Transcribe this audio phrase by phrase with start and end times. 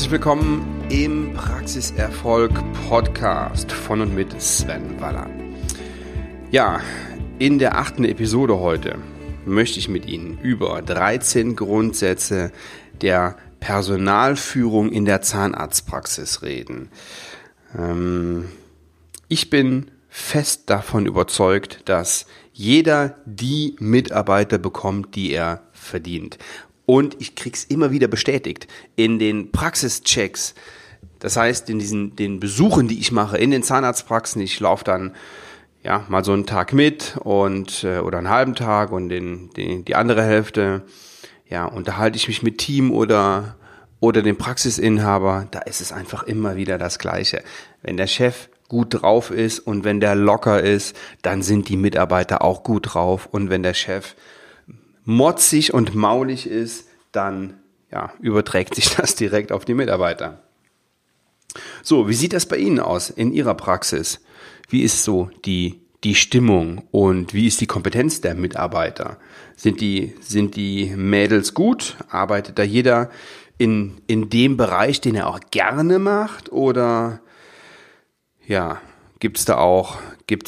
[0.00, 2.52] Herzlich willkommen im Praxiserfolg
[2.88, 5.28] Podcast von und mit Sven Waller.
[6.50, 6.80] Ja,
[7.38, 8.96] in der achten Episode heute
[9.44, 12.50] möchte ich mit Ihnen über 13 Grundsätze
[13.02, 16.88] der Personalführung in der Zahnarztpraxis reden.
[17.76, 18.48] Ähm,
[19.28, 22.24] ich bin fest davon überzeugt, dass
[22.54, 26.38] jeder die Mitarbeiter bekommt, die er verdient.
[26.90, 30.56] Und ich krieg's immer wieder bestätigt in den Praxischecks.
[31.20, 35.14] Das heißt, in diesen den Besuchen, die ich mache in den Zahnarztpraxen, ich laufe dann
[35.84, 39.84] ja mal so einen Tag mit und äh, oder einen halben Tag und den, den
[39.84, 40.82] die andere Hälfte
[41.48, 43.54] ja unterhalte ich mich mit Team oder
[44.00, 45.46] oder dem Praxisinhaber.
[45.48, 47.44] Da ist es einfach immer wieder das Gleiche.
[47.82, 52.42] Wenn der Chef gut drauf ist und wenn der locker ist, dann sind die Mitarbeiter
[52.42, 54.16] auch gut drauf und wenn der Chef
[55.10, 57.54] motzig und maulig ist, dann
[57.90, 60.42] ja, überträgt sich das direkt auf die Mitarbeiter.
[61.82, 64.20] So, wie sieht das bei Ihnen aus in Ihrer Praxis?
[64.68, 69.18] Wie ist so die, die Stimmung und wie ist die Kompetenz der Mitarbeiter?
[69.56, 71.96] Sind die, sind die Mädels gut?
[72.08, 73.10] Arbeitet da jeder
[73.58, 76.52] in, in dem Bereich, den er auch gerne macht?
[76.52, 77.20] Oder
[78.46, 78.80] ja,
[79.18, 79.56] gibt's da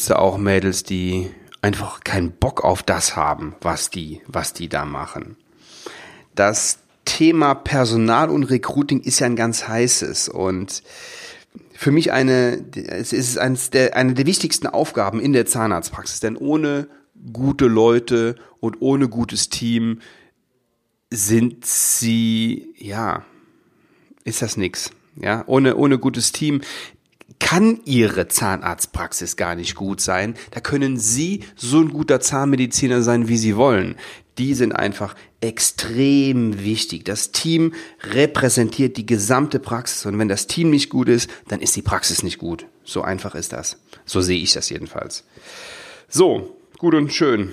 [0.06, 1.30] da auch Mädels, die
[1.62, 5.36] einfach keinen Bock auf das haben, was die, was die da machen.
[6.34, 10.82] Das Thema Personal und Recruiting ist ja ein ganz heißes und
[11.72, 16.36] für mich eine, es ist eines der, eine der wichtigsten Aufgaben in der Zahnarztpraxis, denn
[16.36, 16.88] ohne
[17.32, 20.00] gute Leute und ohne gutes Team
[21.10, 23.24] sind sie, ja,
[24.24, 24.90] ist das nix.
[25.16, 26.62] Ja, ohne, ohne gutes Team
[27.42, 30.34] kann Ihre Zahnarztpraxis gar nicht gut sein.
[30.52, 33.96] Da können Sie so ein guter Zahnmediziner sein, wie Sie wollen.
[34.38, 37.04] Die sind einfach extrem wichtig.
[37.04, 37.74] Das Team
[38.04, 42.22] repräsentiert die gesamte Praxis und wenn das Team nicht gut ist, dann ist die Praxis
[42.22, 42.66] nicht gut.
[42.84, 43.76] So einfach ist das.
[44.06, 45.24] So sehe ich das jedenfalls.
[46.08, 47.52] So, gut und schön.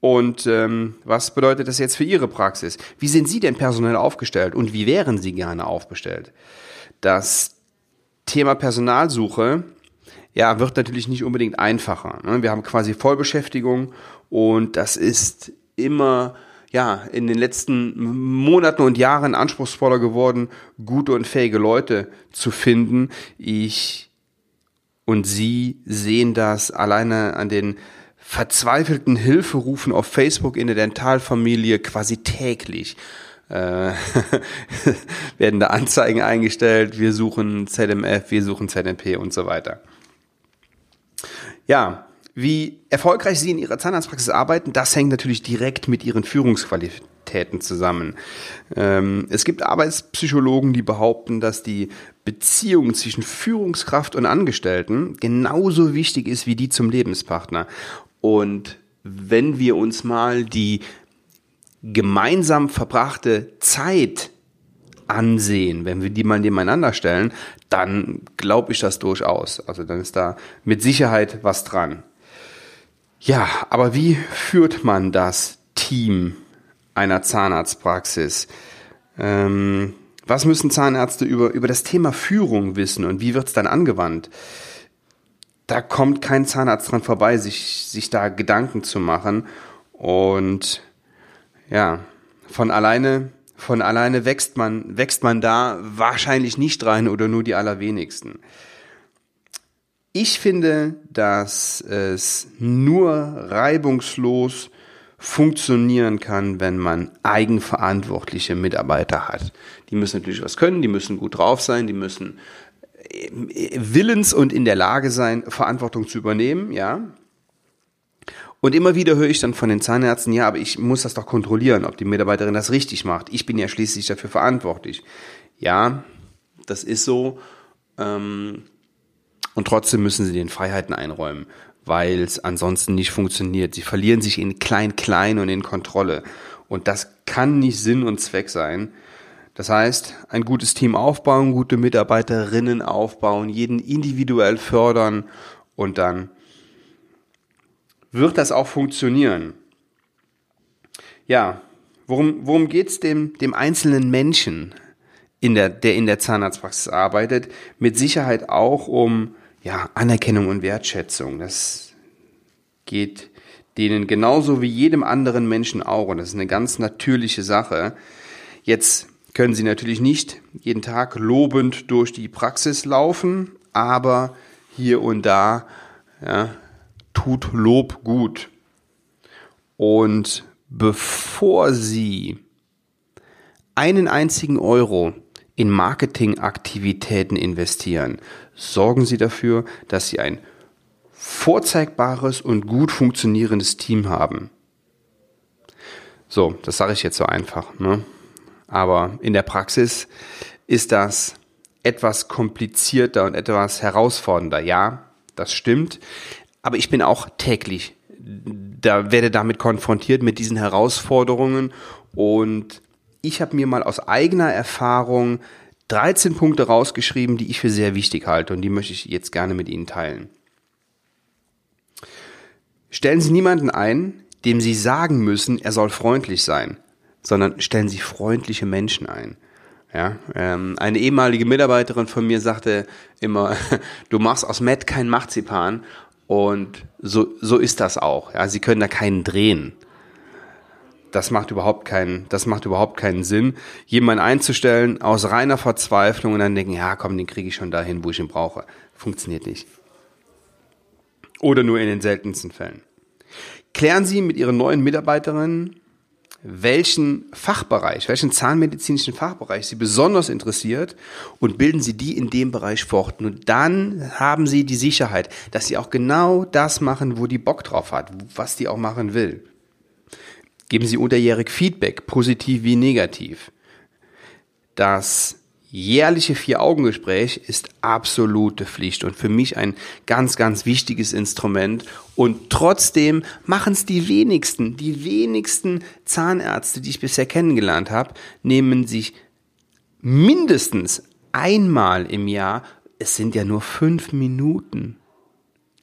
[0.00, 2.78] Und ähm, was bedeutet das jetzt für Ihre Praxis?
[2.98, 6.32] Wie sind Sie denn personell aufgestellt und wie wären Sie gerne aufgestellt?
[7.00, 7.61] Das
[8.26, 9.64] Thema Personalsuche
[10.34, 12.20] ja, wird natürlich nicht unbedingt einfacher.
[12.24, 12.42] Ne?
[12.42, 13.92] Wir haben quasi Vollbeschäftigung
[14.30, 16.34] und das ist immer
[16.70, 20.48] ja, in den letzten Monaten und Jahren anspruchsvoller geworden,
[20.84, 23.10] gute und fähige Leute zu finden.
[23.36, 24.10] Ich
[25.04, 27.76] und Sie sehen das alleine an den
[28.16, 32.96] verzweifelten Hilferufen auf Facebook in der Dentalfamilie quasi täglich
[33.52, 33.92] äh,
[35.38, 39.82] werden da Anzeigen eingestellt, wir suchen ZMF, wir suchen ZMP und so weiter.
[41.66, 47.60] Ja, wie erfolgreich Sie in Ihrer Zahnarztpraxis arbeiten, das hängt natürlich direkt mit Ihren Führungsqualitäten
[47.60, 48.16] zusammen.
[48.74, 51.90] Ähm, es gibt Arbeitspsychologen, die behaupten, dass die
[52.24, 57.66] Beziehung zwischen Führungskraft und Angestellten genauso wichtig ist wie die zum Lebenspartner.
[58.22, 60.80] Und wenn wir uns mal die
[61.82, 64.30] gemeinsam verbrachte Zeit
[65.08, 67.32] ansehen, wenn wir die mal nebeneinander stellen,
[67.68, 69.60] dann glaube ich das durchaus.
[69.66, 72.02] Also dann ist da mit Sicherheit was dran.
[73.20, 76.36] Ja, aber wie führt man das Team
[76.94, 78.48] einer Zahnarztpraxis?
[79.18, 79.94] Ähm,
[80.26, 84.30] was müssen Zahnärzte über, über das Thema Führung wissen und wie wird es dann angewandt?
[85.66, 89.46] Da kommt kein Zahnarzt dran vorbei, sich, sich da Gedanken zu machen.
[89.92, 90.82] Und
[91.72, 92.00] ja,
[92.48, 97.54] von alleine, von alleine wächst man, wächst man da wahrscheinlich nicht rein oder nur die
[97.54, 98.40] allerwenigsten.
[100.12, 104.70] Ich finde, dass es nur reibungslos
[105.16, 109.52] funktionieren kann, wenn man eigenverantwortliche Mitarbeiter hat.
[109.88, 112.38] Die müssen natürlich was können, die müssen gut drauf sein, die müssen
[113.08, 113.30] äh,
[113.78, 117.00] willens und in der Lage sein, Verantwortung zu übernehmen, ja.
[118.62, 121.26] Und immer wieder höre ich dann von den Zahnärzten, ja, aber ich muss das doch
[121.26, 123.26] kontrollieren, ob die Mitarbeiterin das richtig macht.
[123.32, 125.02] Ich bin ja schließlich dafür verantwortlich.
[125.58, 126.04] Ja,
[126.66, 127.40] das ist so.
[127.98, 128.62] Ähm,
[129.56, 131.46] und trotzdem müssen sie den Freiheiten einräumen,
[131.84, 133.74] weil es ansonsten nicht funktioniert.
[133.74, 136.22] Sie verlieren sich in klein-klein und in Kontrolle.
[136.68, 138.92] Und das kann nicht Sinn und Zweck sein.
[139.54, 145.24] Das heißt, ein gutes Team aufbauen, gute Mitarbeiterinnen aufbauen, jeden individuell fördern
[145.74, 146.30] und dann
[148.12, 149.54] wird das auch funktionieren.
[151.26, 151.62] Ja,
[152.06, 154.74] worum, worum geht's dem, dem einzelnen Menschen,
[155.40, 157.48] in der, der in der Zahnarztpraxis arbeitet?
[157.78, 161.38] Mit Sicherheit auch um ja, Anerkennung und Wertschätzung.
[161.38, 161.94] Das
[162.84, 163.30] geht
[163.78, 166.08] denen genauso wie jedem anderen Menschen auch.
[166.08, 167.96] Und das ist eine ganz natürliche Sache.
[168.62, 174.36] Jetzt können Sie natürlich nicht jeden Tag lobend durch die Praxis laufen, aber
[174.76, 175.66] hier und da
[176.24, 176.54] ja,
[177.14, 178.50] tut Lob gut.
[179.76, 182.38] Und bevor Sie
[183.74, 185.12] einen einzigen Euro
[185.54, 188.18] in Marketingaktivitäten investieren,
[188.54, 190.38] sorgen Sie dafür, dass Sie ein
[191.12, 194.50] vorzeigbares und gut funktionierendes Team haben.
[196.28, 197.78] So, das sage ich jetzt so einfach.
[197.78, 198.04] Ne?
[198.66, 200.08] Aber in der Praxis
[200.66, 201.34] ist das
[201.82, 204.60] etwas komplizierter und etwas herausfordernder.
[204.60, 206.00] Ja, das stimmt.
[206.62, 211.72] Aber ich bin auch täglich, da werde damit konfrontiert mit diesen Herausforderungen
[212.14, 212.80] und
[213.20, 215.40] ich habe mir mal aus eigener Erfahrung
[215.88, 219.54] 13 Punkte rausgeschrieben, die ich für sehr wichtig halte und die möchte ich jetzt gerne
[219.54, 220.30] mit Ihnen teilen.
[222.90, 226.76] Stellen Sie niemanden ein, dem Sie sagen müssen, er soll freundlich sein,
[227.22, 229.36] sondern stellen Sie freundliche Menschen ein.
[229.94, 232.86] Ja, ähm, eine ehemalige Mitarbeiterin von mir sagte
[233.20, 233.56] immer,
[234.08, 235.84] du machst aus Matt kein Marzipan
[236.26, 238.34] und so, so ist das auch.
[238.34, 239.72] Ja, Sie können da keinen drehen.
[241.10, 243.54] Das macht überhaupt keinen, das macht überhaupt keinen Sinn,
[243.86, 248.02] jemanden einzustellen aus reiner Verzweiflung und dann denken, ja, komm, den kriege ich schon dahin,
[248.02, 248.64] wo ich ihn brauche.
[248.94, 249.68] Funktioniert nicht.
[251.40, 252.82] Oder nur in den seltensten Fällen.
[253.74, 255.81] Klären Sie mit Ihren neuen Mitarbeiterinnen
[256.42, 260.96] welchen Fachbereich, welchen zahnmedizinischen Fachbereich Sie besonders interessiert
[261.38, 263.20] und bilden Sie die in dem Bereich fort.
[263.20, 267.62] Nur dann haben Sie die Sicherheit, dass Sie auch genau das machen, wo die Bock
[267.62, 269.44] drauf hat, was die auch machen will.
[270.68, 273.52] Geben Sie unterjährig Feedback, positiv wie negativ.
[274.74, 275.41] Das
[275.72, 281.86] jährliche Vier-Augen-Gespräch ist absolute Pflicht und für mich ein ganz, ganz wichtiges Instrument.
[282.14, 288.86] Und trotzdem machen es die wenigsten, die wenigsten Zahnärzte, die ich bisher kennengelernt habe, nehmen
[288.86, 289.14] sich
[290.02, 292.64] mindestens einmal im Jahr,
[292.98, 294.98] es sind ja nur fünf Minuten,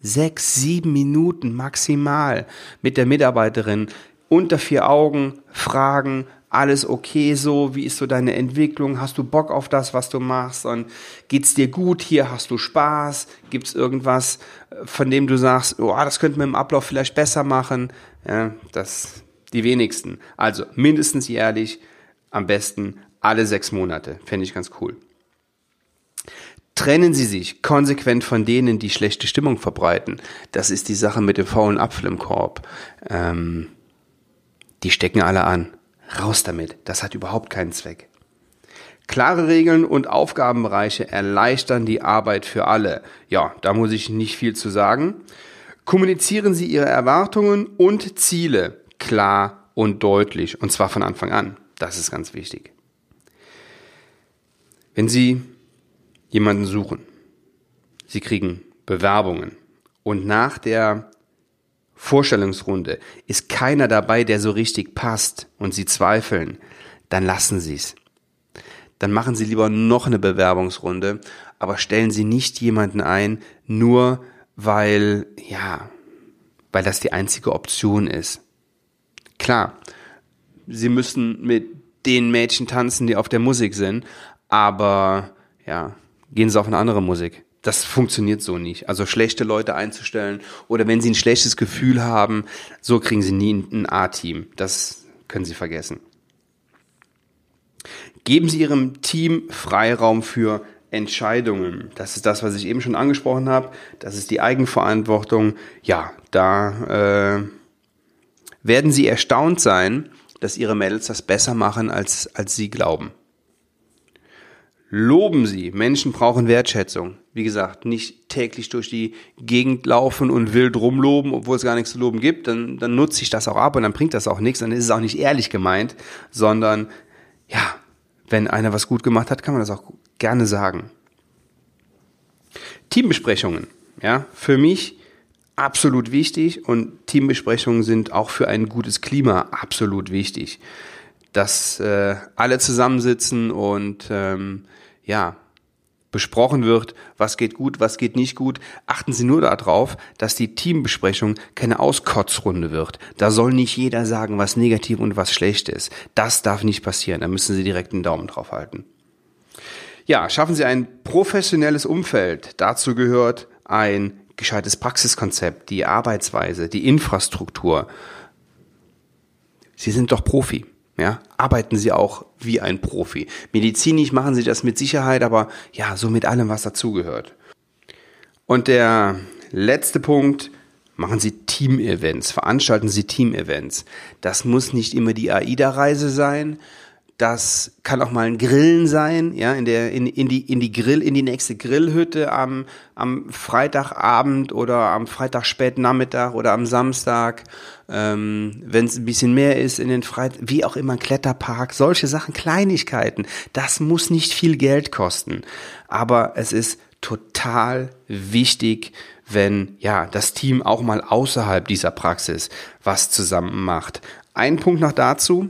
[0.01, 2.45] sechs, sieben Minuten maximal
[2.83, 3.87] mit der Mitarbeiterin
[4.29, 7.75] unter vier Augen fragen, alles okay so?
[7.75, 8.99] Wie ist so deine Entwicklung?
[8.99, 10.65] Hast du Bock auf das, was du machst?
[10.65, 10.87] Und
[11.27, 12.31] geht's dir gut hier?
[12.31, 13.27] Hast du Spaß?
[13.49, 14.39] Gibt's irgendwas,
[14.71, 17.93] äh, von dem du sagst, oh, das könnten wir im Ablauf vielleicht besser machen?
[18.27, 19.23] Ja, das
[19.53, 20.19] die wenigsten.
[20.37, 21.79] Also mindestens jährlich,
[22.31, 24.19] am besten alle sechs Monate.
[24.25, 24.95] Fände ich ganz cool.
[26.75, 30.21] Trennen Sie sich konsequent von denen, die schlechte Stimmung verbreiten.
[30.51, 32.65] Das ist die Sache mit dem faulen Apfel im Korb.
[33.09, 33.67] Ähm,
[34.83, 35.73] die stecken alle an.
[36.17, 38.09] Raus damit, das hat überhaupt keinen Zweck.
[39.07, 43.01] Klare Regeln und Aufgabenbereiche erleichtern die Arbeit für alle.
[43.27, 45.15] Ja, da muss ich nicht viel zu sagen.
[45.83, 51.57] Kommunizieren Sie Ihre Erwartungen und Ziele klar und deutlich, und zwar von Anfang an.
[51.79, 52.71] Das ist ganz wichtig.
[54.93, 55.41] Wenn Sie
[56.29, 56.99] jemanden suchen,
[58.05, 59.55] Sie kriegen Bewerbungen
[60.03, 61.08] und nach der
[62.01, 62.97] Vorstellungsrunde
[63.27, 66.57] ist keiner dabei, der so richtig passt und Sie zweifeln,
[67.09, 67.93] dann lassen Sie es.
[68.99, 71.19] Dann machen Sie lieber noch eine Bewerbungsrunde,
[71.59, 74.23] aber stellen Sie nicht jemanden ein, nur
[74.55, 75.89] weil, ja,
[76.71, 78.41] weil das die einzige Option ist.
[79.37, 79.77] Klar,
[80.67, 81.67] Sie müssen mit
[82.05, 84.05] den Mädchen tanzen, die auf der Musik sind,
[84.47, 85.95] aber ja,
[86.31, 88.87] gehen Sie auf eine andere Musik das funktioniert so nicht.
[88.89, 92.45] Also schlechte Leute einzustellen oder wenn sie ein schlechtes Gefühl haben,
[92.81, 94.47] so kriegen sie nie ein A-Team.
[94.55, 95.99] Das können sie vergessen.
[98.23, 101.91] Geben Sie Ihrem Team Freiraum für Entscheidungen.
[101.95, 103.71] Das ist das, was ich eben schon angesprochen habe.
[103.99, 105.55] Das ist die Eigenverantwortung.
[105.83, 107.43] Ja, da äh,
[108.63, 113.11] werden Sie erstaunt sein, dass Ihre Mädels das besser machen, als, als Sie glauben.
[114.91, 115.71] Loben Sie.
[115.71, 117.17] Menschen brauchen Wertschätzung.
[117.33, 121.91] Wie gesagt, nicht täglich durch die Gegend laufen und wild rumloben, obwohl es gar nichts
[121.91, 122.47] zu loben gibt.
[122.47, 124.59] Dann, dann nutze ich das auch ab und dann bringt das auch nichts.
[124.59, 125.95] Dann ist es auch nicht ehrlich gemeint,
[126.31, 126.87] sondern
[127.47, 127.75] ja,
[128.29, 129.83] wenn einer was gut gemacht hat, kann man das auch
[130.17, 130.89] gerne sagen.
[132.89, 133.67] Teambesprechungen.
[134.01, 134.97] Ja, für mich
[135.55, 140.59] absolut wichtig und Teambesprechungen sind auch für ein gutes Klima absolut wichtig.
[141.33, 144.65] Dass äh, alle zusammensitzen und ähm,
[145.03, 145.35] ja,
[146.11, 150.55] besprochen wird, was geht gut, was geht nicht gut, achten Sie nur darauf, dass die
[150.55, 152.99] Teambesprechung keine Auskotzrunde wird.
[153.17, 155.91] Da soll nicht jeder sagen, was negativ und was schlecht ist.
[156.15, 157.21] Das darf nicht passieren.
[157.21, 158.85] Da müssen Sie direkt einen Daumen drauf halten.
[160.05, 162.59] Ja, schaffen Sie ein professionelles Umfeld.
[162.59, 167.87] Dazu gehört ein gescheites Praxiskonzept, die Arbeitsweise, die Infrastruktur.
[169.75, 170.65] Sie sind doch Profi.
[170.99, 173.27] Ja, arbeiten Sie auch wie ein Profi.
[173.53, 177.35] Medizinisch machen sie das mit Sicherheit, aber ja, so mit allem, was dazugehört.
[178.45, 179.15] Und der
[179.51, 180.51] letzte Punkt,
[180.97, 183.85] machen Sie Team-Events, veranstalten Sie Team-Events.
[184.19, 186.59] Das muss nicht immer die AIDA-Reise sein,
[187.19, 190.71] das kann auch mal ein Grillen sein, ja, in der in, in die in die
[190.71, 195.43] Grill in die nächste Grillhütte am am Freitagabend oder am Freitag
[195.77, 197.43] Nachmittag oder am Samstag,
[197.89, 201.73] ähm, wenn es ein bisschen mehr ist in den Freitag, wie auch immer ein Kletterpark,
[201.73, 203.27] solche Sachen, Kleinigkeiten.
[203.51, 205.41] Das muss nicht viel Geld kosten,
[205.89, 208.93] aber es ist total wichtig,
[209.29, 212.47] wenn ja das Team auch mal außerhalb dieser Praxis
[212.81, 213.99] was zusammen macht.
[214.33, 215.49] Ein Punkt noch dazu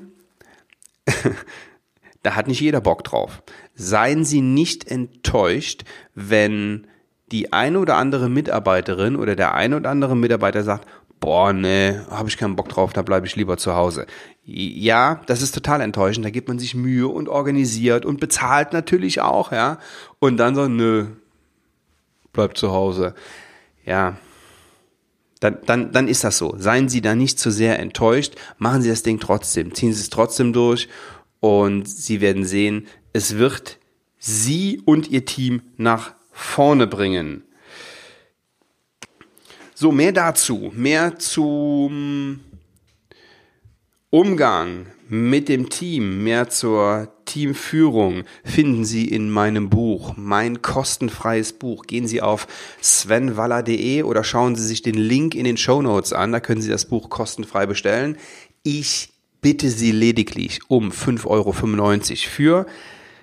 [2.23, 3.43] da hat nicht jeder Bock drauf.
[3.75, 5.83] Seien Sie nicht enttäuscht,
[6.15, 6.87] wenn
[7.31, 10.87] die eine oder andere Mitarbeiterin oder der eine oder andere Mitarbeiter sagt,
[11.19, 14.05] boah, ne, habe ich keinen Bock drauf, da bleibe ich lieber zu Hause.
[14.43, 19.21] Ja, das ist total enttäuschend, da gibt man sich Mühe und organisiert und bezahlt natürlich
[19.21, 19.77] auch, ja.
[20.19, 21.07] Und dann so, nö,
[22.33, 23.13] bleib zu Hause.
[23.85, 24.17] Ja,
[25.39, 26.55] dann, dann, dann ist das so.
[26.57, 30.09] Seien Sie da nicht zu sehr enttäuscht, machen Sie das Ding trotzdem, ziehen Sie es
[30.09, 30.89] trotzdem durch
[31.39, 33.77] und Sie werden sehen, es wird
[34.17, 37.43] Sie und Ihr Team nach vorne bringen.
[39.73, 42.41] So, mehr dazu, mehr zum
[44.09, 51.85] Umgang mit dem Team, mehr zur Teamführung finden Sie in meinem Buch, mein kostenfreies Buch.
[51.85, 52.47] Gehen Sie auf
[52.81, 56.71] svenwaller.de oder schauen Sie sich den Link in den Show Notes an, da können Sie
[56.71, 58.17] das Buch kostenfrei bestellen.
[58.63, 62.65] Ich bitte Sie lediglich um 5,95 Euro für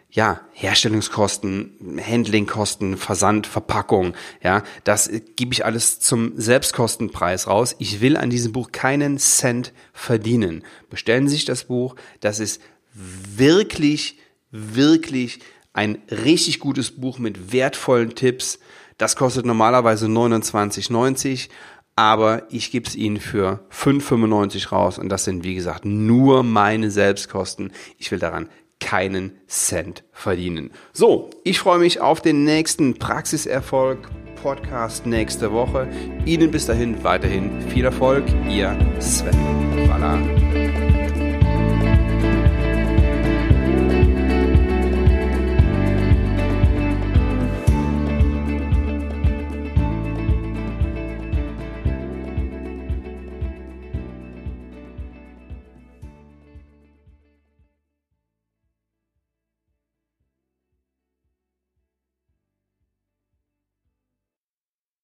[0.09, 7.75] ja, Herstellungskosten, Handlingkosten, Versand, Verpackung, ja, das gebe ich alles zum Selbstkostenpreis raus.
[7.81, 10.63] Ich will an diesem Buch keinen Cent verdienen.
[10.89, 12.63] Bestellen Sie sich das Buch, das ist
[12.97, 14.19] wirklich,
[14.51, 15.41] wirklich
[15.73, 18.59] ein richtig gutes Buch mit wertvollen Tipps.
[18.99, 21.49] Das kostet normalerweise 29,90,
[21.97, 26.91] aber ich gebe es Ihnen für 5,95 raus und das sind, wie gesagt, nur meine
[26.91, 27.73] Selbstkosten.
[27.99, 28.49] Ich will daran
[28.81, 30.71] keinen Cent verdienen.
[30.93, 34.09] So, ich freue mich auf den nächsten Praxiserfolg
[34.43, 35.89] Podcast nächste Woche.
[36.25, 38.25] Ihnen bis dahin weiterhin viel Erfolg.
[38.49, 39.35] Ihr Sven.
[39.89, 40.66] Voilà.